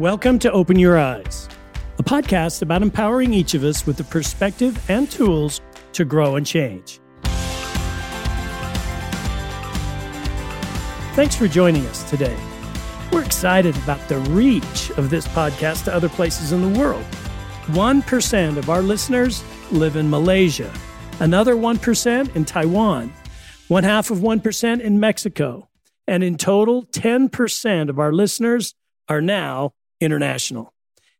[0.00, 1.46] Welcome to Open Your Eyes,
[1.98, 5.60] a podcast about empowering each of us with the perspective and tools
[5.92, 7.00] to grow and change.
[11.12, 12.34] Thanks for joining us today.
[13.12, 17.04] We're excited about the reach of this podcast to other places in the world.
[17.66, 20.72] 1% of our listeners live in Malaysia,
[21.18, 23.12] another 1% in Taiwan,
[23.68, 25.68] one half of 1% in Mexico,
[26.06, 28.74] and in total, 10% of our listeners
[29.06, 30.72] are now international.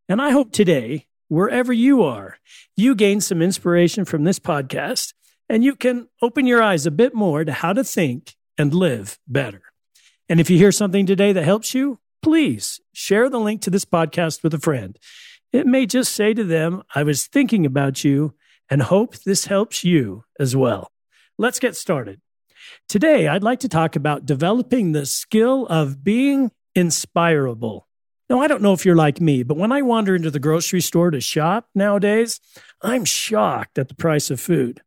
[0.09, 2.39] And I hope today, wherever you are,
[2.77, 5.13] you gain some inspiration from this podcast
[5.49, 9.19] and you can open your eyes a bit more to how to think and live
[9.27, 9.63] better.
[10.29, 13.85] And if you hear something today that helps you, please share the link to this
[13.85, 14.99] podcast with a friend.
[15.53, 18.35] It may just say to them, I was thinking about you
[18.69, 20.93] and hope this helps you as well.
[21.39, 22.21] Let's get started.
[22.89, 27.89] Today, I'd like to talk about developing the skill of being inspirable.
[28.31, 30.81] Now, I don't know if you're like me, but when I wander into the grocery
[30.81, 32.39] store to shop nowadays,
[32.81, 34.83] I'm shocked at the price of food.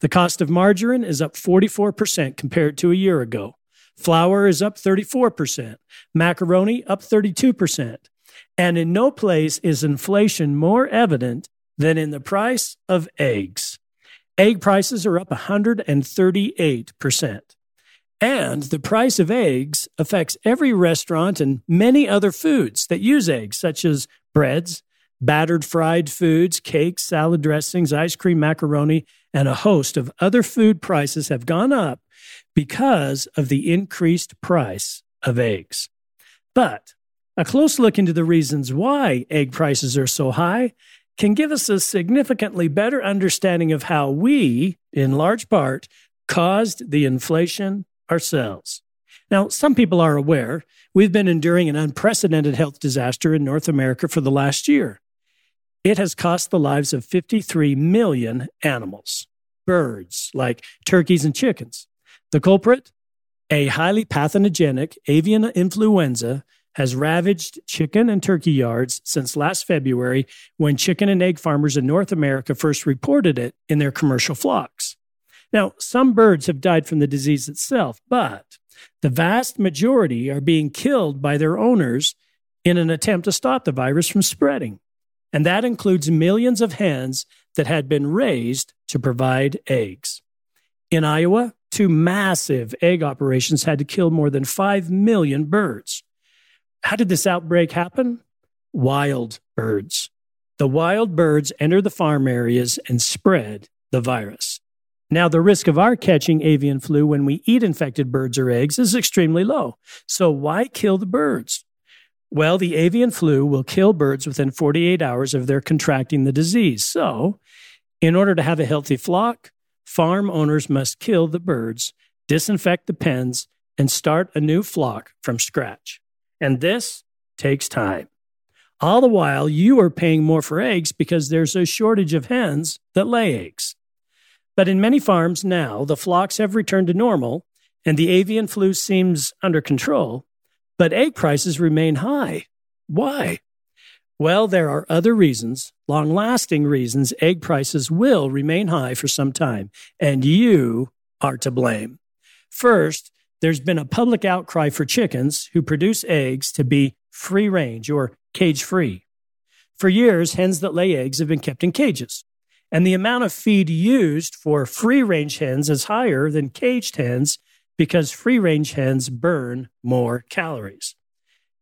[0.00, 3.54] The cost of margarine is up 44% compared to a year ago.
[3.96, 5.76] Flour is up 34%.
[6.12, 7.98] Macaroni up 32%.
[8.56, 13.78] And in no place is inflation more evident than in the price of eggs.
[14.36, 17.40] Egg prices are up 138%.
[18.20, 23.56] And the price of eggs affects every restaurant and many other foods that use eggs,
[23.56, 24.82] such as breads,
[25.20, 30.82] battered fried foods, cakes, salad dressings, ice cream, macaroni, and a host of other food
[30.82, 32.00] prices have gone up
[32.54, 35.88] because of the increased price of eggs.
[36.54, 36.94] But
[37.36, 40.72] a close look into the reasons why egg prices are so high
[41.18, 45.86] can give us a significantly better understanding of how we, in large part,
[46.26, 48.82] caused the inflation ourselves.
[49.30, 50.64] Now, some people are aware
[50.94, 55.00] we've been enduring an unprecedented health disaster in North America for the last year.
[55.84, 59.26] It has cost the lives of 53 million animals,
[59.66, 61.86] birds like turkeys and chickens.
[62.32, 62.92] The culprit?
[63.50, 70.26] A highly pathogenic avian influenza has ravaged chicken and turkey yards since last February
[70.58, 74.87] when chicken and egg farmers in North America first reported it in their commercial flocks.
[75.52, 78.58] Now, some birds have died from the disease itself, but
[79.02, 82.14] the vast majority are being killed by their owners
[82.64, 84.80] in an attempt to stop the virus from spreading.
[85.32, 87.26] And that includes millions of hens
[87.56, 90.22] that had been raised to provide eggs.
[90.90, 96.02] In Iowa, two massive egg operations had to kill more than 5 million birds.
[96.82, 98.20] How did this outbreak happen?
[98.72, 100.10] Wild birds.
[100.58, 104.60] The wild birds enter the farm areas and spread the virus.
[105.10, 108.78] Now, the risk of our catching avian flu when we eat infected birds or eggs
[108.78, 109.78] is extremely low.
[110.06, 111.64] So, why kill the birds?
[112.30, 116.84] Well, the avian flu will kill birds within 48 hours of their contracting the disease.
[116.84, 117.40] So,
[118.02, 119.50] in order to have a healthy flock,
[119.86, 121.94] farm owners must kill the birds,
[122.26, 123.48] disinfect the pens,
[123.78, 126.02] and start a new flock from scratch.
[126.38, 127.02] And this
[127.38, 128.08] takes time.
[128.80, 132.78] All the while, you are paying more for eggs because there's a shortage of hens
[132.94, 133.74] that lay eggs.
[134.58, 137.46] But in many farms now, the flocks have returned to normal
[137.84, 140.26] and the avian flu seems under control,
[140.76, 142.46] but egg prices remain high.
[142.88, 143.38] Why?
[144.18, 149.30] Well, there are other reasons, long lasting reasons, egg prices will remain high for some
[149.30, 149.70] time,
[150.00, 150.88] and you
[151.20, 152.00] are to blame.
[152.50, 157.90] First, there's been a public outcry for chickens who produce eggs to be free range
[157.90, 159.04] or cage free.
[159.76, 162.24] For years, hens that lay eggs have been kept in cages.
[162.70, 167.38] And the amount of feed used for free range hens is higher than caged hens
[167.78, 170.94] because free range hens burn more calories.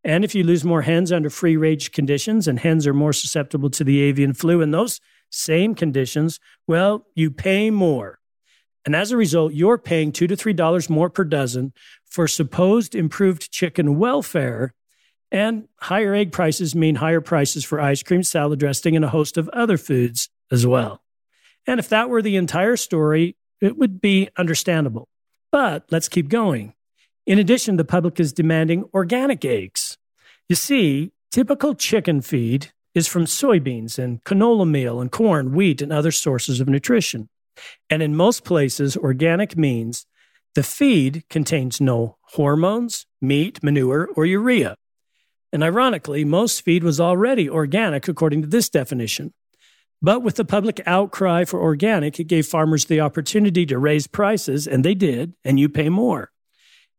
[0.02, 3.70] And if you lose more hens under free range conditions and hens are more susceptible
[3.70, 5.00] to the avian flu in those
[5.30, 8.18] same conditions, well, you pay more.
[8.84, 11.72] And as a result, you're paying two to three dollars more per dozen
[12.04, 14.74] for supposed improved chicken welfare.
[15.32, 19.36] And higher egg prices mean higher prices for ice cream, salad dressing, and a host
[19.36, 21.02] of other foods as well.
[21.66, 25.08] And if that were the entire story, it would be understandable.
[25.50, 26.74] But let's keep going.
[27.26, 29.98] In addition, the public is demanding organic eggs.
[30.48, 35.92] You see, typical chicken feed is from soybeans and canola meal and corn, wheat, and
[35.92, 37.28] other sources of nutrition.
[37.90, 40.06] And in most places, organic means
[40.54, 44.76] the feed contains no hormones, meat, manure, or urea.
[45.52, 49.32] And ironically, most feed was already organic according to this definition.
[50.02, 54.66] But with the public outcry for organic, it gave farmers the opportunity to raise prices,
[54.66, 56.30] and they did, and you pay more.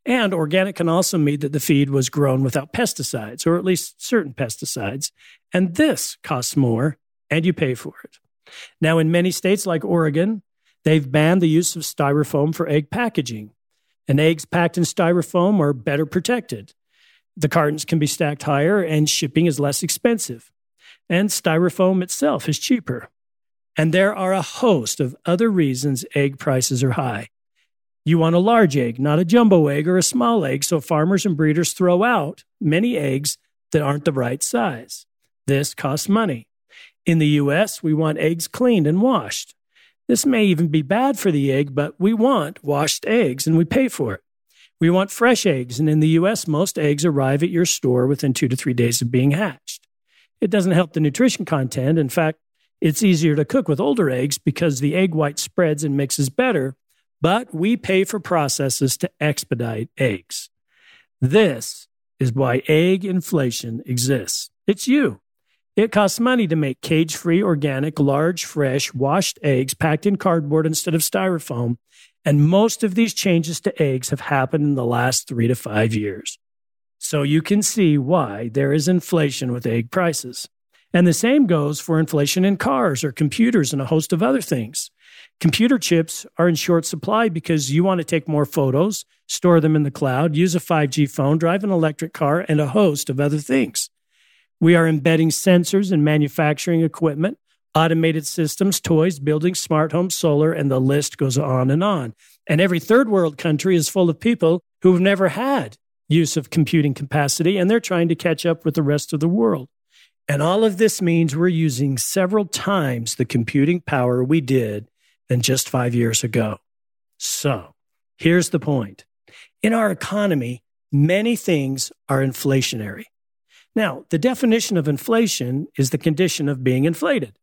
[0.06, 4.04] And organic can also mean that the feed was grown without pesticides, or at least
[4.04, 5.12] certain pesticides.
[5.54, 6.98] And this costs more,
[7.30, 8.18] and you pay for it.
[8.80, 10.44] Now, in many states like Oregon,
[10.86, 13.52] they've banned the use of styrofoam for egg packaging.
[14.08, 16.74] And eggs packed in styrofoam are better protected.
[17.36, 20.52] The cartons can be stacked higher, and shipping is less expensive.
[21.10, 23.10] And styrofoam itself is cheaper.
[23.78, 27.30] And there are a host of other reasons egg prices are high.
[28.04, 31.26] You want a large egg, not a jumbo egg or a small egg, so farmers
[31.26, 33.38] and breeders throw out many eggs
[33.72, 35.06] that aren't the right size.
[35.46, 36.48] This costs money.
[37.06, 39.56] In the US, we want eggs cleaned and washed.
[40.08, 43.66] This may even be bad for the egg, but we want washed eggs and we
[43.66, 44.22] pay for it.
[44.80, 48.34] We want fresh eggs, and in the US, most eggs arrive at your store within
[48.34, 49.87] two to three days of being hatched.
[50.40, 51.98] It doesn't help the nutrition content.
[51.98, 52.40] In fact,
[52.80, 56.76] it's easier to cook with older eggs because the egg white spreads and mixes better,
[57.22, 60.50] but we pay for processes to expedite eggs.
[61.20, 61.88] This
[62.20, 64.52] is why egg inflation exists.
[64.68, 65.22] It's you.
[65.76, 70.66] It costs money to make cage free, organic, large, fresh, washed eggs packed in cardboard
[70.66, 71.78] instead of styrofoam.
[72.26, 75.94] And most of these changes to eggs have happened in the last three to five
[75.94, 76.40] years.
[77.10, 80.50] So you can see why there is inflation with egg prices.
[80.94, 84.42] And the same goes for inflation in cars or computers and a host of other
[84.42, 84.92] things.
[85.40, 89.74] Computer chips are in short supply because you want to take more photos, store them
[89.74, 93.22] in the cloud, use a 5G phone, drive an electric car, and a host of
[93.22, 93.90] other things.
[94.60, 97.38] We are embedding sensors in manufacturing equipment,
[97.74, 102.16] automated systems, toys, buildings, smart homes, solar, and the list goes on and on.
[102.48, 105.78] And every third world country is full of people who've never had
[106.08, 109.28] use of computing capacity, and they're trying to catch up with the rest of the
[109.28, 109.70] world.
[110.28, 114.90] And all of this means we're using several times the computing power we did
[115.30, 116.58] than just five years ago.
[117.18, 117.74] So
[118.18, 119.06] here's the point.
[119.64, 123.06] In our economy, many things are inflationary.
[123.76, 127.38] Now, the definition of inflation is the condition of being inflated.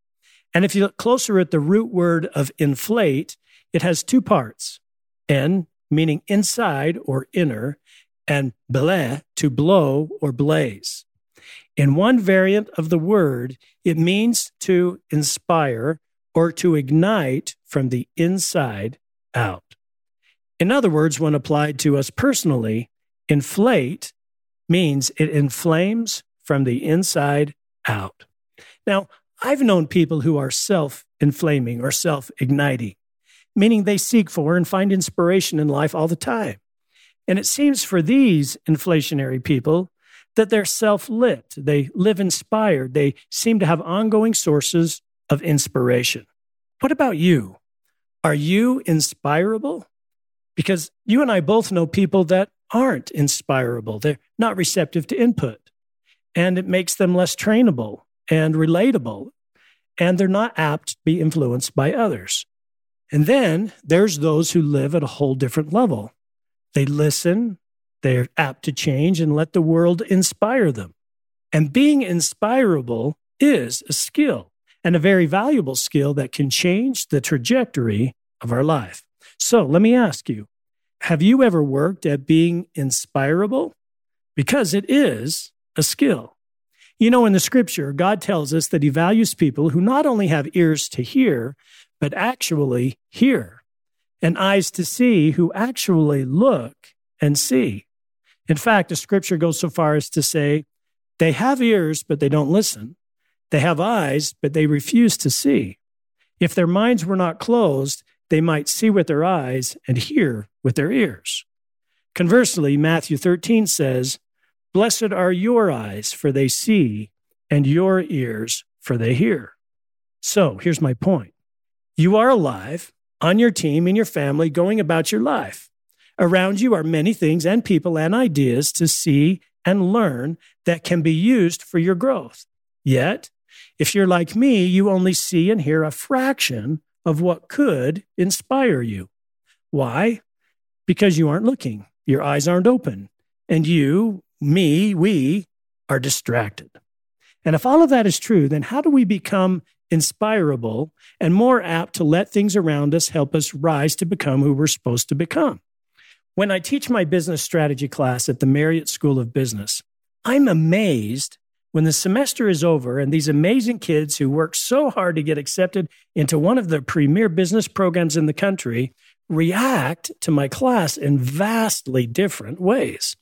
[0.53, 3.37] And if you look closer at the root word of inflate,
[3.73, 4.79] it has two parts.
[5.29, 7.79] N, meaning inside or inner,
[8.27, 11.05] and ble, to blow or blaze.
[11.77, 16.01] In one variant of the word, it means to inspire
[16.35, 18.99] or to ignite from the inside
[19.35, 19.75] out.
[20.61, 22.91] In other words, when applied to us personally,
[23.29, 24.13] inflate
[24.69, 27.55] means it inflames from the inside
[27.89, 28.25] out.
[28.87, 29.09] Now,
[29.43, 32.95] I've known people who are self inflaming or self igniting,
[33.57, 36.57] meaning they seek for and find inspiration in life all the time.
[37.27, 39.91] And it seems for these inflationary people
[40.37, 45.01] that they're self lit, they live inspired, they seem to have ongoing sources
[45.31, 46.27] of inspiration.
[46.81, 47.57] What about you?
[48.23, 49.87] Are you inspirable?
[50.57, 53.99] Because you and I both know people that aren't inspirable.
[53.99, 55.71] They're not receptive to input,
[56.35, 59.31] and it makes them less trainable and relatable,
[59.99, 62.47] and they're not apt to be influenced by others.
[63.13, 66.13] And then there's those who live at a whole different level.
[66.75, 67.59] They listen,
[68.03, 70.93] they're apt to change, and let the world inspire them.
[71.53, 74.51] And being inspirable is a skill
[74.83, 79.05] and a very valuable skill that can change the trajectory of our life.
[79.39, 80.47] So let me ask you
[81.03, 83.73] have you ever worked at being inspirable?
[84.35, 86.37] Because it is a skill.
[86.99, 90.29] You know, in the scripture, God tells us that He values people who not only
[90.29, 91.57] have ears to hear,
[92.01, 93.64] but actually hear
[94.25, 97.85] and eyes to see who actually look and see.
[98.49, 100.65] In fact, the scripture goes so far as to say,
[101.19, 102.97] they have ears, but they don't listen.
[103.51, 105.79] They have eyes, but they refuse to see.
[106.41, 110.77] If their minds were not closed, they might see with their eyes and hear with
[110.77, 111.45] their ears.
[112.15, 114.19] Conversely, Matthew 13 says,
[114.73, 117.11] Blessed are your eyes, for they see,
[117.51, 119.53] and your ears, for they hear.
[120.23, 121.35] So here's my point
[121.95, 122.91] you are alive,
[123.25, 125.71] on your team, in your family, going about your life.
[126.19, 131.01] Around you are many things and people and ideas to see and learn that can
[131.01, 132.45] be used for your growth.
[132.85, 133.31] Yet,
[133.79, 138.83] if you're like me, you only see and hear a fraction of what could inspire
[138.83, 139.09] you.
[139.71, 140.21] Why?
[140.87, 143.09] Because you aren't looking, your eyes aren't open,
[143.49, 145.47] and you, me, we
[145.89, 146.71] are distracted.
[147.43, 151.63] And if all of that is true, then how do we become inspirable, and more
[151.63, 155.15] apt to let things around us help us rise to become who we're supposed to
[155.15, 155.61] become.
[156.35, 159.83] When I teach my business strategy class at the Marriott School of Business,
[160.25, 161.39] I'm amazed
[161.73, 165.39] when the semester is over and these amazing kids who work so hard to get
[165.39, 168.93] accepted into one of the premier business programs in the country
[169.29, 173.17] react to my class in vastly different ways.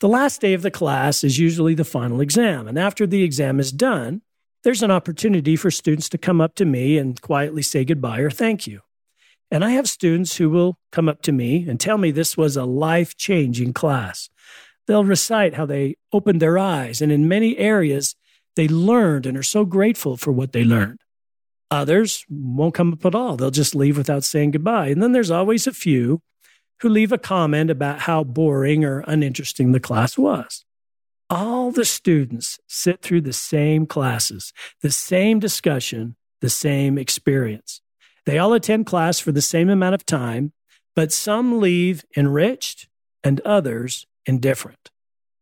[0.00, 3.58] The last day of the class is usually the final exam, and after the exam
[3.58, 4.22] is done,
[4.68, 8.28] there's an opportunity for students to come up to me and quietly say goodbye or
[8.28, 8.82] thank you.
[9.50, 12.54] And I have students who will come up to me and tell me this was
[12.54, 14.28] a life changing class.
[14.86, 18.14] They'll recite how they opened their eyes, and in many areas,
[18.56, 21.00] they learned and are so grateful for what they learned.
[21.70, 23.38] Others won't come up at all.
[23.38, 24.88] They'll just leave without saying goodbye.
[24.88, 26.20] And then there's always a few
[26.82, 30.66] who leave a comment about how boring or uninteresting the class was.
[31.30, 37.82] All the students sit through the same classes, the same discussion, the same experience.
[38.24, 40.52] They all attend class for the same amount of time,
[40.96, 42.88] but some leave enriched
[43.22, 44.90] and others indifferent.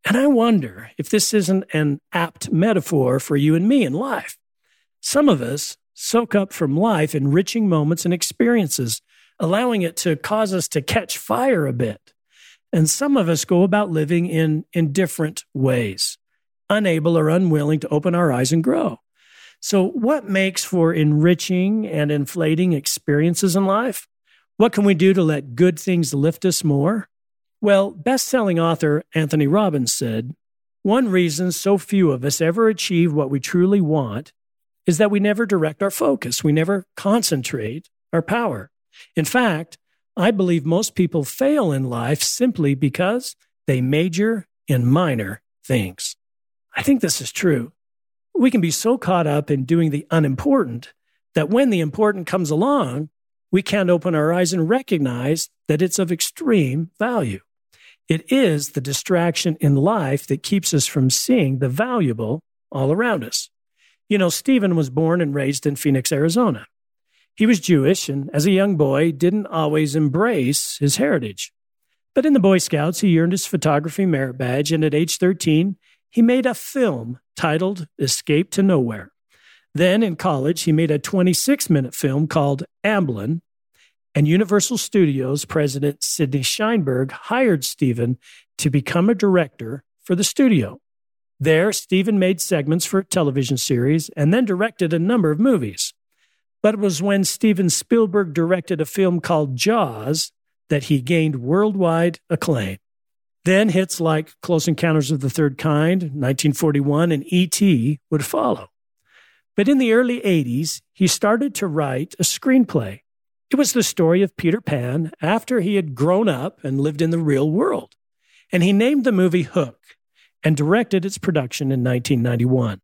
[0.05, 4.39] And I wonder if this isn't an apt metaphor for you and me in life.
[5.01, 9.03] Some of us soak up from life enriching moments and experiences,
[9.39, 12.13] allowing it to cause us to catch fire a bit.
[12.77, 16.19] And some of us go about living in indifferent ways,
[16.69, 19.01] unable or unwilling to open our eyes and grow.
[19.61, 24.07] So, what makes for enriching and inflating experiences in life?
[24.59, 27.09] What can we do to let good things lift us more?
[27.63, 30.37] Well, best selling author Anthony Robbins said,
[30.83, 34.35] One reason so few of us ever achieve what we truly want
[34.85, 38.71] is that we never direct our focus, we never concentrate our power.
[39.17, 39.79] In fact,
[40.17, 46.17] I believe most people fail in life simply because they major in minor things.
[46.75, 47.73] I think this is true.
[48.35, 50.93] We can be so caught up in doing the unimportant
[51.35, 53.11] that when the important comes along,
[53.53, 57.41] we can't open our eyes and recognize that it's of extreme value.
[58.09, 63.25] It is the distraction in life that keeps us from seeing the valuable all around
[63.25, 63.51] us.
[64.09, 66.67] You know, Steven was born and raised in Phoenix, Arizona.
[67.37, 71.53] He was Jewish and as a young boy didn't always embrace his heritage.
[72.15, 75.77] But in the Boy Scouts, he earned his photography merit badge, and at age 13,
[76.09, 79.13] he made a film titled Escape to Nowhere.
[79.75, 83.43] Then in college, he made a 26 minute film called Amblin,
[84.15, 88.17] and Universal Studios president Sidney Sheinberg hired Steven
[88.57, 90.81] to become a director for the studio.
[91.39, 95.93] There, Steven made segments for a television series and then directed a number of movies.
[96.67, 100.33] But it was when Steven Spielberg directed a film called Jaws
[100.69, 102.79] that he gained worldwide acclaim.
[103.45, 108.01] Then hits like Close Encounters of the Third Kind, 1941, and E.T.
[108.11, 108.71] would follow.
[109.55, 113.03] But in the early 80s, he started to write a screenplay.
[113.53, 117.11] It was the story of Peter Pan after he had grown up and lived in
[117.11, 117.95] the real world.
[118.51, 119.79] And he named the movie Hook
[120.43, 122.81] and directed its production in 1991.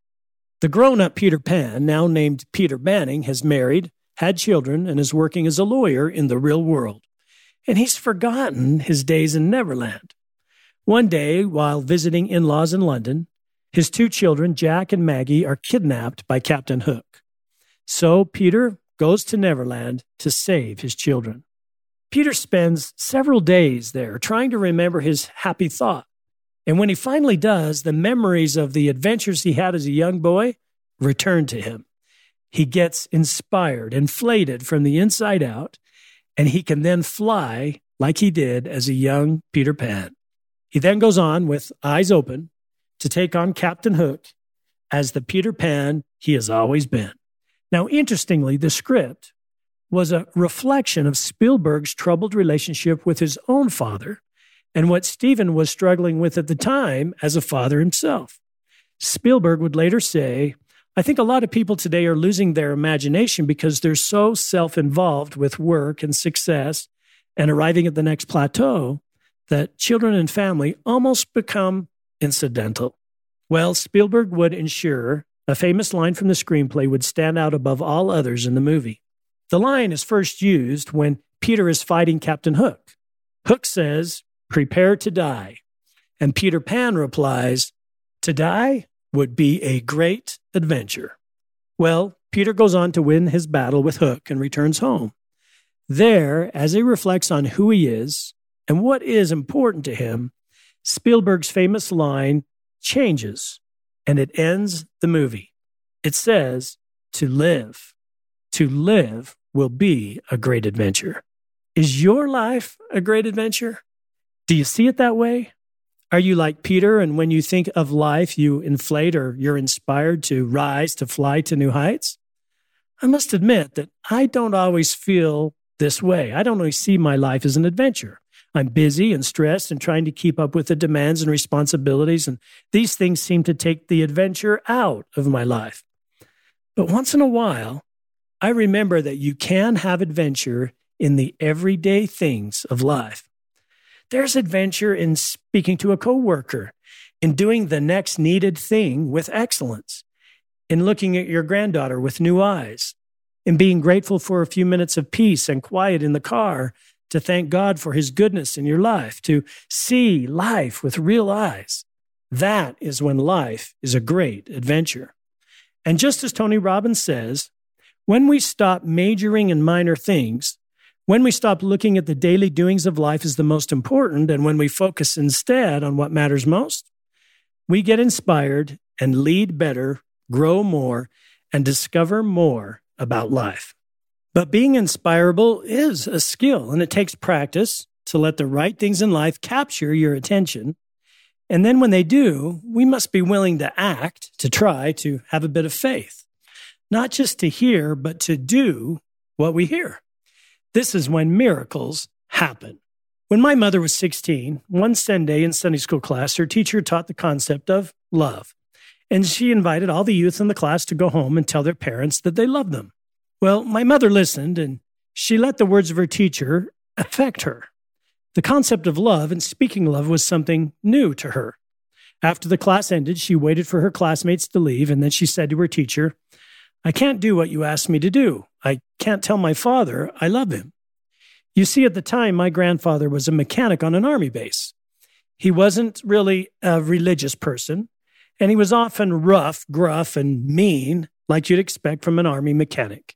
[0.63, 5.13] The grown up Peter Pan, now named Peter Banning, has married, had children, and is
[5.13, 7.03] working as a lawyer in the real world.
[7.67, 10.15] And he's forgotten his days in Neverland.
[10.85, 13.27] One day, while visiting in laws in London,
[13.73, 17.23] his two children, Jack and Maggie, are kidnapped by Captain Hook.
[17.85, 21.43] So Peter goes to Neverland to save his children.
[22.13, 26.07] Peter spends several days there trying to remember his happy thought
[26.67, 30.21] and when he finally does, the memories of the adventures he had as a young
[30.21, 30.57] boy
[31.01, 31.87] return to him.
[32.51, 35.79] He gets inspired, inflated from the inside out,
[36.37, 40.15] and he can then fly like he did as a young Peter Pan.
[40.71, 42.51] He then goes on with eyes open
[43.01, 44.27] to take on Captain Hook
[44.91, 47.13] as the Peter Pan he has always been.
[47.71, 49.33] Now, interestingly, the script
[49.91, 54.21] was a reflection of Spielberg's troubled relationship with his own father
[54.75, 58.41] and what Steven was struggling with at the time as a father himself.
[58.99, 60.55] Spielberg would later say,
[60.97, 64.77] I think a lot of people today are losing their imagination because they're so self
[64.77, 66.89] involved with work and success
[67.37, 69.01] and arriving at the next plateau
[69.49, 71.89] that children and family almost become
[72.21, 72.97] incidental.
[73.49, 78.11] Well, Spielberg would ensure a famous line from the screenplay would stand out above all
[78.11, 79.01] others in the movie.
[79.51, 82.93] The line is first used when Peter is fighting Captain Hook.
[83.47, 84.23] Hook says,
[84.53, 85.59] prepare to die.
[86.21, 87.73] And Peter Pan replies,
[88.21, 91.19] To die would be a great adventure.
[91.79, 95.13] Well, Peter goes on to win his battle with Hook and returns home.
[95.89, 98.35] There, as he reflects on who he is
[98.69, 100.33] and what is important to him,
[100.85, 102.45] Spielberg's famous line
[102.81, 103.61] changes
[104.07, 105.53] and it ends the movie.
[106.03, 106.77] It says,
[107.15, 107.95] To live.
[108.53, 111.23] To live will be a great adventure.
[111.75, 113.81] Is your life a great adventure?
[114.53, 115.55] Do you see it that way?
[116.13, 120.23] Are you like Peter, and when you think of life, you inflate or you're inspired
[120.25, 122.19] to rise, to fly to new heights?
[123.01, 126.35] I must admit that I don't always feel this way.
[126.35, 128.21] I don't always see my life as an adventure.
[128.55, 132.37] I'm busy and stressed and trying to keep up with the demands and responsibilities, and
[132.73, 135.83] these things seem to take the adventure out of my life.
[136.77, 137.87] But once in a while,
[138.43, 143.31] I remember that you can have adventure in the everyday things of life.
[144.13, 146.75] There's adventure in speaking to a coworker,
[147.23, 150.05] in doing the next needed thing with excellence,
[150.69, 152.95] in looking at your granddaughter with new eyes,
[153.47, 156.75] in being grateful for a few minutes of peace and quiet in the car
[157.09, 161.87] to thank God for his goodness in your life, to see life with real eyes.
[162.31, 165.15] That is when life is a great adventure.
[165.87, 167.51] And just as Tony Robbins says,
[168.05, 170.59] when we stop majoring in minor things,
[171.07, 174.45] when we stop looking at the daily doings of life as the most important, and
[174.45, 176.91] when we focus instead on what matters most,
[177.69, 181.09] we get inspired and lead better, grow more,
[181.53, 183.75] and discover more about life.
[184.35, 189.03] But being inspirable is a skill and it takes practice to let the right things
[189.03, 190.77] in life capture your attention.
[191.51, 195.45] And then when they do, we must be willing to act, to try to have
[195.45, 196.25] a bit of faith,
[196.91, 199.01] not just to hear, but to do
[199.37, 200.01] what we hear.
[200.75, 202.79] This is when miracles happen.
[203.29, 207.15] When my mother was 16, one Sunday in Sunday school class, her teacher taught the
[207.15, 208.55] concept of love.
[209.11, 211.75] And she invited all the youth in the class to go home and tell their
[211.75, 212.93] parents that they loved them.
[213.41, 214.81] Well, my mother listened and
[215.13, 217.65] she let the words of her teacher affect her.
[218.35, 221.59] The concept of love and speaking love was something new to her.
[222.23, 225.51] After the class ended, she waited for her classmates to leave and then she said
[225.51, 226.15] to her teacher,
[226.85, 228.47] I can't do what you asked me to do.
[228.65, 230.73] I can't tell my father I love him.
[231.55, 234.73] You see, at the time, my grandfather was a mechanic on an army base.
[235.39, 237.89] He wasn't really a religious person,
[238.41, 243.15] and he was often rough, gruff, and mean, like you'd expect from an army mechanic.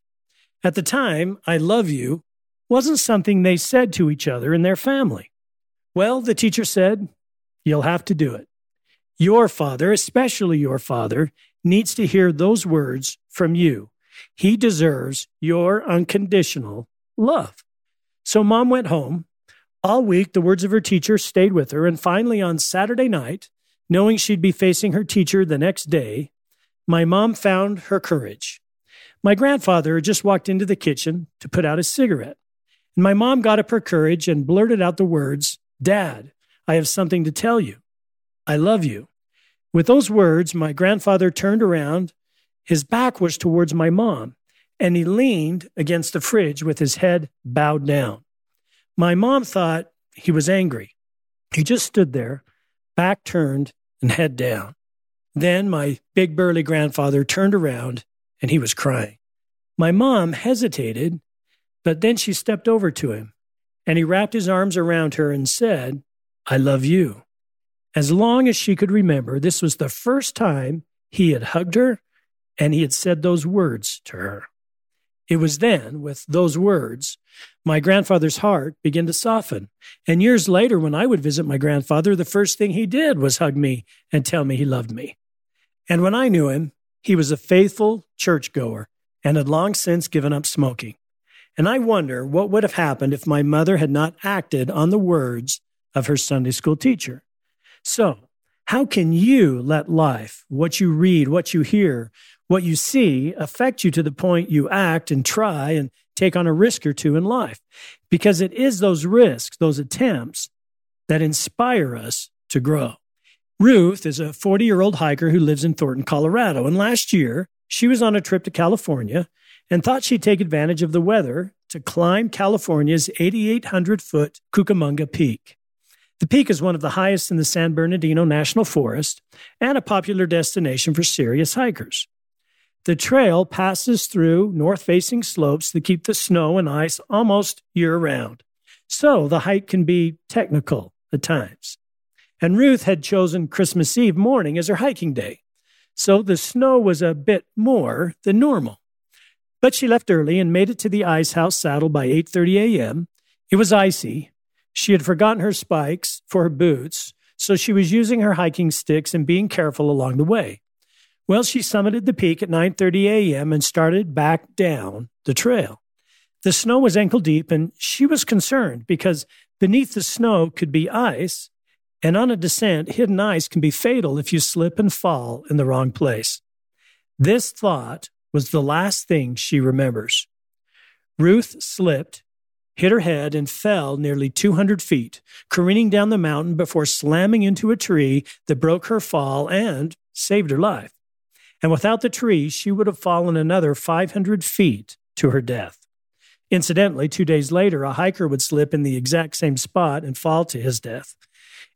[0.62, 2.25] At the time, I love you
[2.68, 5.30] wasn't something they said to each other in their family.
[5.94, 7.08] Well, the teacher said,
[7.64, 8.49] You'll have to do it.
[9.18, 11.32] Your father, especially your father,
[11.64, 13.90] needs to hear those words from you.
[14.35, 17.64] He deserves your unconditional love.
[18.25, 19.25] So mom went home.
[19.82, 21.86] All week, the words of her teacher stayed with her.
[21.86, 23.49] And finally, on Saturday night,
[23.88, 26.30] knowing she'd be facing her teacher the next day,
[26.86, 28.60] my mom found her courage.
[29.23, 32.36] My grandfather just walked into the kitchen to put out his cigarette.
[32.97, 36.32] And my mom got up her courage and blurted out the words, Dad,
[36.69, 37.76] I have something to tell you.
[38.47, 39.09] I love you.
[39.73, 42.13] With those words, my grandfather turned around.
[42.65, 44.37] His back was towards my mom,
[44.80, 48.25] and he leaned against the fridge with his head bowed down.
[48.97, 50.95] My mom thought he was angry.
[51.54, 52.43] He just stood there,
[52.97, 54.75] back turned and head down.
[55.35, 58.04] Then my big burly grandfather turned around
[58.41, 59.19] and he was crying.
[59.76, 61.21] My mom hesitated,
[61.85, 63.35] but then she stepped over to him
[63.87, 66.02] and he wrapped his arms around her and said,
[66.47, 67.25] I love you.
[67.97, 72.02] As long as she could remember, this was the first time he had hugged her
[72.59, 74.45] and he had said those words to her.
[75.28, 77.17] It was then, with those words,
[77.65, 79.71] my grandfather's heart began to soften.
[80.06, 83.39] And years later, when I would visit my grandfather, the first thing he did was
[83.39, 85.17] hug me and tell me he loved me.
[85.89, 88.89] And when I knew him, he was a faithful churchgoer
[89.25, 90.97] and had long since given up smoking.
[91.56, 94.99] And I wonder what would have happened if my mother had not acted on the
[94.99, 95.63] words
[95.95, 97.23] of her Sunday school teacher.
[97.88, 98.18] So,
[98.64, 102.10] how can you let life, what you read, what you hear,
[102.49, 106.49] what you see, affect you to the point you act and try and take on
[106.49, 107.60] a risk or two in life?
[108.10, 110.50] Because it is those risks, those attempts
[111.06, 112.94] that inspire us to grow.
[113.60, 116.66] Ruth is a 40 year old hiker who lives in Thornton, Colorado.
[116.66, 119.28] And last year, she was on a trip to California
[119.70, 125.56] and thought she'd take advantage of the weather to climb California's 8,800 foot Cucamonga Peak.
[126.21, 129.21] The peak is one of the highest in the San Bernardino National Forest
[129.61, 132.09] and a popular destination for serious hikers.
[132.85, 137.97] The trail passes through north facing slopes that keep the snow and ice almost year
[137.97, 138.43] round.
[138.89, 141.79] So the hike can be technical at times
[142.41, 145.41] and Ruth had chosen Christmas Eve morning as her hiking day.
[145.95, 148.81] So the snow was a bit more than normal.
[149.63, 153.09] But she left early and made it to the ice house saddle by 8:30 a.m.
[153.50, 154.31] It was icy.
[154.76, 159.15] She had forgotten her spikes for her boots, so she was using her hiking sticks
[159.15, 160.60] and being careful along the way.
[161.26, 163.54] Well, she summited the peak at 9:30 a.m.
[163.54, 165.80] and started back down the trail.
[166.43, 169.25] The snow was ankle deep and she was concerned because
[169.58, 171.49] beneath the snow could be ice
[172.02, 175.56] and on a descent, hidden ice can be fatal if you slip and fall in
[175.56, 176.43] the wrong place.
[177.19, 180.28] This thought was the last thing she remembers.
[181.19, 182.23] Ruth slipped
[182.76, 187.71] hit her head, and fell nearly 200 feet, careening down the mountain before slamming into
[187.71, 190.93] a tree that broke her fall and saved her life.
[191.62, 195.78] And without the tree, she would have fallen another 500 feet to her death.
[196.50, 200.45] Incidentally, two days later, a hiker would slip in the exact same spot and fall
[200.45, 201.17] to his death.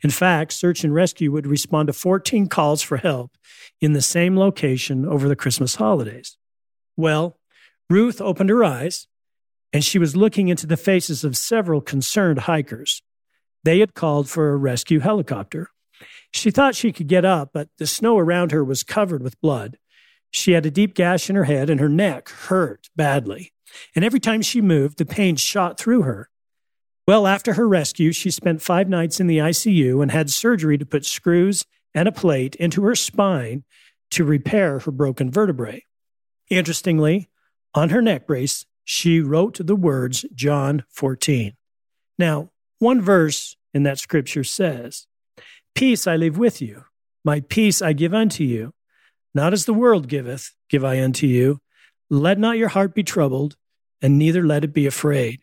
[0.02, 3.32] In fact, search and rescue would respond to 14 calls for help
[3.80, 6.36] in the same location over the Christmas holidays.
[6.96, 7.38] Well,
[7.88, 9.08] Ruth opened her eyes
[9.72, 13.02] and she was looking into the faces of several concerned hikers.
[13.64, 15.68] They had called for a rescue helicopter.
[16.32, 19.78] She thought she could get up, but the snow around her was covered with blood.
[20.30, 23.52] She had a deep gash in her head and her neck hurt badly.
[23.94, 26.30] And every time she moved, the pain shot through her.
[27.06, 30.86] Well, after her rescue, she spent five nights in the ICU and had surgery to
[30.86, 33.64] put screws and a plate into her spine
[34.12, 35.84] to repair her broken vertebrae.
[36.48, 37.28] Interestingly,
[37.74, 41.54] on her neck brace, she wrote the words John 14.
[42.18, 45.06] Now, one verse in that scripture says,
[45.74, 46.84] Peace I leave with you,
[47.24, 48.72] my peace I give unto you.
[49.34, 51.60] Not as the world giveth, give I unto you.
[52.08, 53.56] Let not your heart be troubled,
[54.02, 55.42] and neither let it be afraid.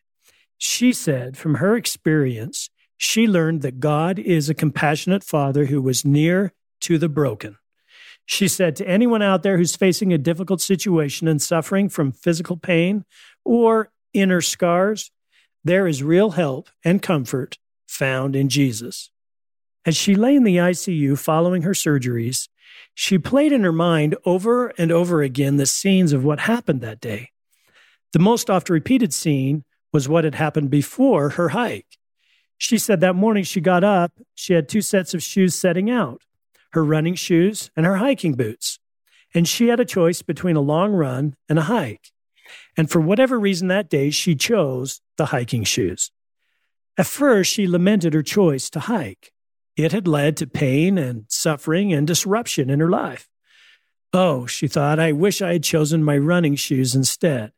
[0.58, 6.04] She said, from her experience, she learned that God is a compassionate father who was
[6.04, 7.58] near to the broken.
[8.30, 12.58] She said to anyone out there who's facing a difficult situation and suffering from physical
[12.58, 13.06] pain
[13.46, 15.12] or inner scars,
[15.64, 19.12] there is real help and comfort found in Jesus.
[19.86, 22.50] As she lay in the ICU following her surgeries,
[22.94, 27.00] she played in her mind over and over again the scenes of what happened that
[27.00, 27.30] day.
[28.12, 29.64] The most oft repeated scene
[29.94, 31.98] was what had happened before her hike.
[32.58, 36.22] She said that morning she got up, she had two sets of shoes setting out
[36.78, 38.78] her running shoes and her hiking boots.
[39.34, 42.12] And she had a choice between a long run and a hike.
[42.78, 46.12] And for whatever reason that day, she chose the hiking shoes.
[46.96, 49.32] At first, she lamented her choice to hike.
[49.76, 53.28] It had led to pain and suffering and disruption in her life.
[54.14, 57.54] Oh, she thought, I wish I had chosen my running shoes instead.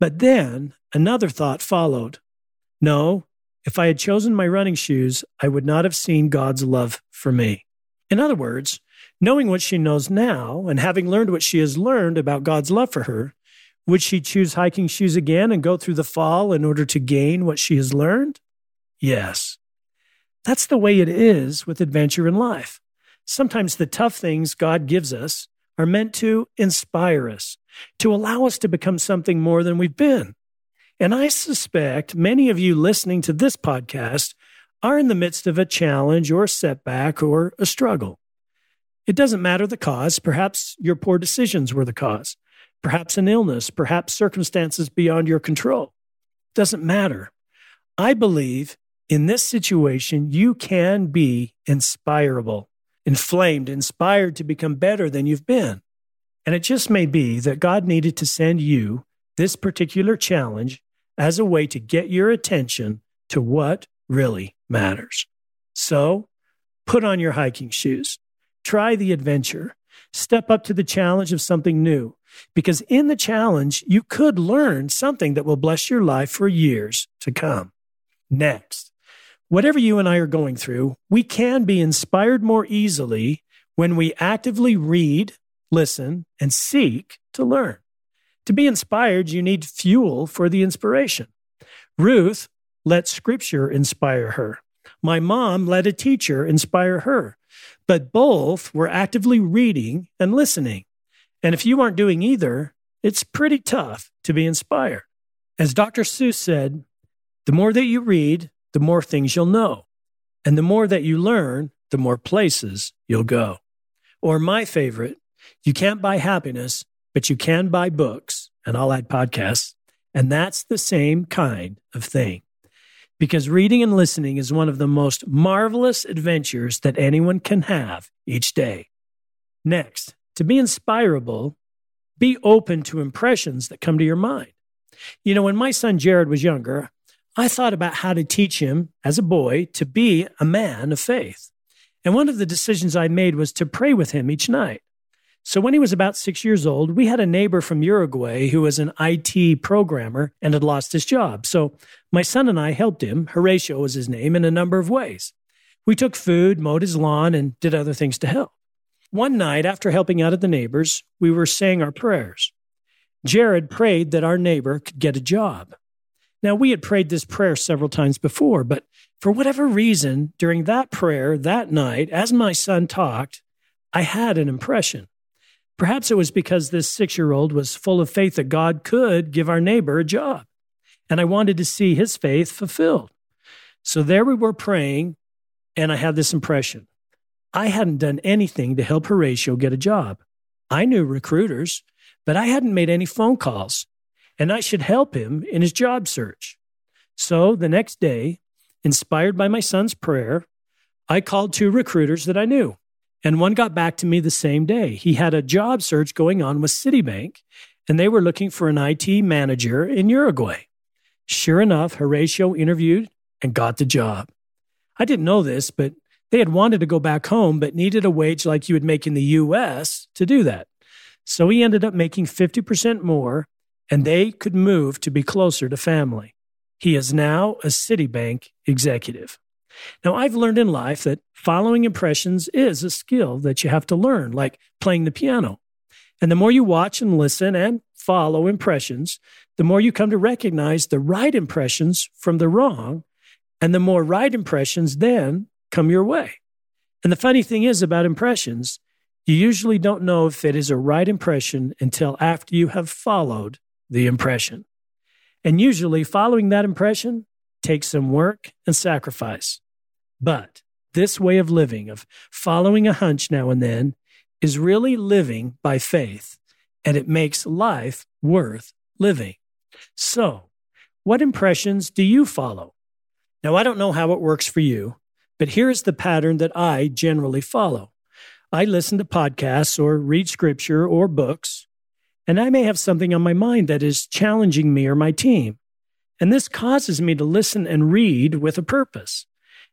[0.00, 2.20] But then another thought followed.
[2.80, 3.24] No,
[3.66, 7.32] if I had chosen my running shoes, I would not have seen God's love for
[7.32, 7.65] me.
[8.10, 8.80] In other words,
[9.20, 12.92] knowing what she knows now and having learned what she has learned about God's love
[12.92, 13.34] for her,
[13.86, 17.44] would she choose hiking shoes again and go through the fall in order to gain
[17.46, 18.40] what she has learned?
[19.00, 19.58] Yes.
[20.44, 22.80] That's the way it is with adventure in life.
[23.24, 27.58] Sometimes the tough things God gives us are meant to inspire us,
[27.98, 30.34] to allow us to become something more than we've been.
[30.98, 34.34] And I suspect many of you listening to this podcast
[34.82, 38.18] are in the midst of a challenge or setback or a struggle.
[39.06, 40.18] It doesn't matter the cause.
[40.18, 42.36] Perhaps your poor decisions were the cause.
[42.82, 45.92] Perhaps an illness, perhaps circumstances beyond your control.
[46.54, 47.30] Doesn't matter.
[47.96, 48.76] I believe
[49.08, 52.68] in this situation, you can be inspirable
[53.06, 55.80] inflamed, inspired to become better than you've been.
[56.44, 59.04] And it just may be that God needed to send you
[59.36, 60.82] this particular challenge
[61.16, 65.26] as a way to get your attention to what really matters.
[65.74, 66.28] So
[66.86, 68.18] put on your hiking shoes,
[68.64, 69.74] try the adventure,
[70.12, 72.16] step up to the challenge of something new,
[72.54, 77.08] because in the challenge, you could learn something that will bless your life for years
[77.20, 77.72] to come.
[78.30, 78.92] Next,
[79.48, 83.44] Whatever you and I are going through, we can be inspired more easily
[83.76, 85.34] when we actively read,
[85.70, 87.76] listen, and seek to learn.
[88.46, 91.28] To be inspired, you need fuel for the inspiration.
[91.96, 92.48] Ruth
[92.86, 94.60] let scripture inspire her.
[95.02, 97.36] My mom let a teacher inspire her.
[97.88, 100.84] But both were actively reading and listening.
[101.42, 105.02] And if you aren't doing either, it's pretty tough to be inspired.
[105.58, 106.02] As Dr.
[106.02, 106.84] Seuss said,
[107.44, 109.86] the more that you read, the more things you'll know.
[110.44, 113.58] And the more that you learn, the more places you'll go.
[114.22, 115.18] Or my favorite,
[115.64, 119.74] you can't buy happiness, but you can buy books, and I'll add podcasts.
[120.14, 122.42] And that's the same kind of thing.
[123.18, 128.10] Because reading and listening is one of the most marvelous adventures that anyone can have
[128.26, 128.88] each day.
[129.64, 131.56] Next, to be inspirable,
[132.18, 134.52] be open to impressions that come to your mind.
[135.24, 136.90] You know, when my son Jared was younger,
[137.36, 141.00] I thought about how to teach him as a boy to be a man of
[141.00, 141.50] faith.
[142.04, 144.82] And one of the decisions I made was to pray with him each night.
[145.48, 148.62] So when he was about six years old, we had a neighbor from Uruguay who
[148.62, 151.46] was an IT programmer and had lost his job.
[151.46, 151.78] So
[152.10, 155.32] my son and I helped him, Horatio was his name, in a number of ways.
[155.86, 158.50] We took food, mowed his lawn, and did other things to help.
[159.12, 162.52] One night, after helping out at the neighbors, we were saying our prayers.
[163.24, 165.76] Jared prayed that our neighbor could get a job.
[166.42, 168.84] Now, we had prayed this prayer several times before, but
[169.20, 173.42] for whatever reason, during that prayer that night, as my son talked,
[173.92, 175.06] I had an impression.
[175.76, 179.30] Perhaps it was because this six year old was full of faith that God could
[179.30, 180.46] give our neighbor a job.
[181.10, 183.10] And I wanted to see his faith fulfilled.
[183.82, 185.16] So there we were praying,
[185.76, 186.88] and I had this impression.
[187.52, 190.18] I hadn't done anything to help Horatio get a job.
[190.68, 191.84] I knew recruiters,
[192.24, 193.86] but I hadn't made any phone calls,
[194.38, 196.58] and I should help him in his job search.
[197.16, 198.40] So the next day,
[198.82, 200.44] inspired by my son's prayer,
[201.08, 202.76] I called two recruiters that I knew.
[203.26, 204.94] And one got back to me the same day.
[204.94, 207.38] He had a job search going on with Citibank,
[207.88, 210.66] and they were looking for an IT manager in Uruguay.
[211.26, 213.08] Sure enough, Horatio interviewed
[213.42, 214.28] and got the job.
[214.96, 215.94] I didn't know this, but
[216.30, 219.08] they had wanted to go back home, but needed a wage like you would make
[219.08, 220.68] in the US to do that.
[221.24, 223.48] So he ended up making 50% more,
[223.90, 226.36] and they could move to be closer to family.
[226.78, 229.36] He is now a Citibank executive.
[230.04, 233.96] Now, I've learned in life that following impressions is a skill that you have to
[233.96, 235.60] learn, like playing the piano.
[236.20, 239.18] And the more you watch and listen and follow impressions,
[239.56, 243.04] the more you come to recognize the right impressions from the wrong.
[243.60, 246.32] And the more right impressions then come your way.
[247.02, 248.80] And the funny thing is about impressions,
[249.26, 253.58] you usually don't know if it is a right impression until after you have followed
[253.90, 254.64] the impression.
[255.44, 257.26] And usually, following that impression
[257.62, 259.60] takes some work and sacrifice.
[260.20, 260.62] But
[260.94, 263.94] this way of living, of following a hunch now and then,
[264.40, 266.38] is really living by faith,
[266.84, 269.34] and it makes life worth living.
[269.94, 270.44] So,
[271.04, 272.74] what impressions do you follow?
[273.44, 274.96] Now, I don't know how it works for you,
[275.38, 277.92] but here is the pattern that I generally follow.
[278.52, 281.66] I listen to podcasts or read scripture or books,
[282.26, 285.58] and I may have something on my mind that is challenging me or my team.
[286.20, 289.26] And this causes me to listen and read with a purpose.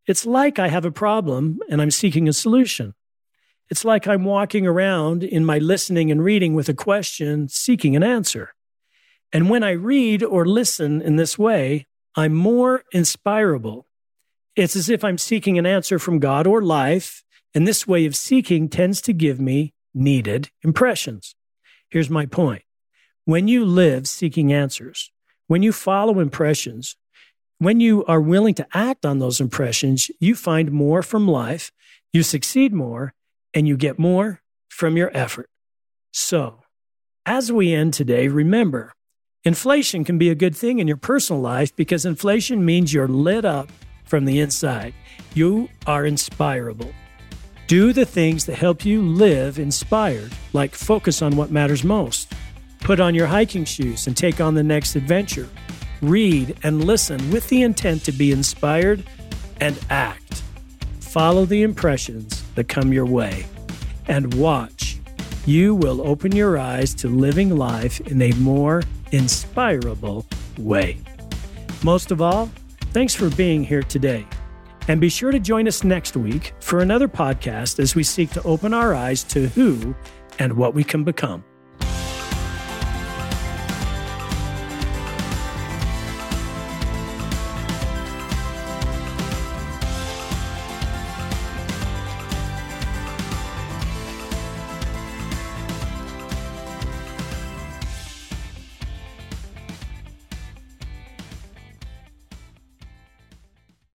[0.05, 2.93] It's like I have a problem and I'm seeking a solution.
[3.69, 8.03] It's like I'm walking around in my listening and reading with a question, seeking an
[8.03, 8.53] answer.
[9.31, 13.87] And when I read or listen in this way, I'm more inspirable.
[14.55, 17.23] It's as if I'm seeking an answer from God or life,
[17.55, 21.35] and this way of seeking tends to give me needed impressions.
[21.89, 22.63] Here's my point.
[23.25, 25.11] When you live seeking answers,
[25.47, 26.97] when you follow impressions,
[27.59, 31.71] when you are willing to act on those impressions, you find more from life,
[32.11, 33.13] you succeed more,
[33.53, 35.49] and you get more from your effort.
[36.11, 36.63] So,
[37.25, 38.93] as we end today, remember
[39.43, 43.45] inflation can be a good thing in your personal life because inflation means you're lit
[43.45, 43.69] up
[44.03, 44.93] from the inside.
[45.33, 46.91] You are inspirable.
[47.67, 52.33] Do the things that help you live inspired, like focus on what matters most.
[52.81, 55.47] Put on your hiking shoes and take on the next adventure
[56.03, 59.03] read, and listen with the intent to be inspired
[59.59, 60.43] and act.
[60.99, 63.45] Follow the impressions that come your way
[64.07, 64.97] and watch.
[65.45, 70.25] You will open your eyes to living life in a more inspirable
[70.57, 70.97] way.
[71.83, 72.49] Most of all,
[72.91, 74.25] thanks for being here today.
[74.87, 78.43] And be sure to join us next week for another podcast as we seek to
[78.43, 79.95] open our eyes to who
[80.39, 81.43] and what we can become.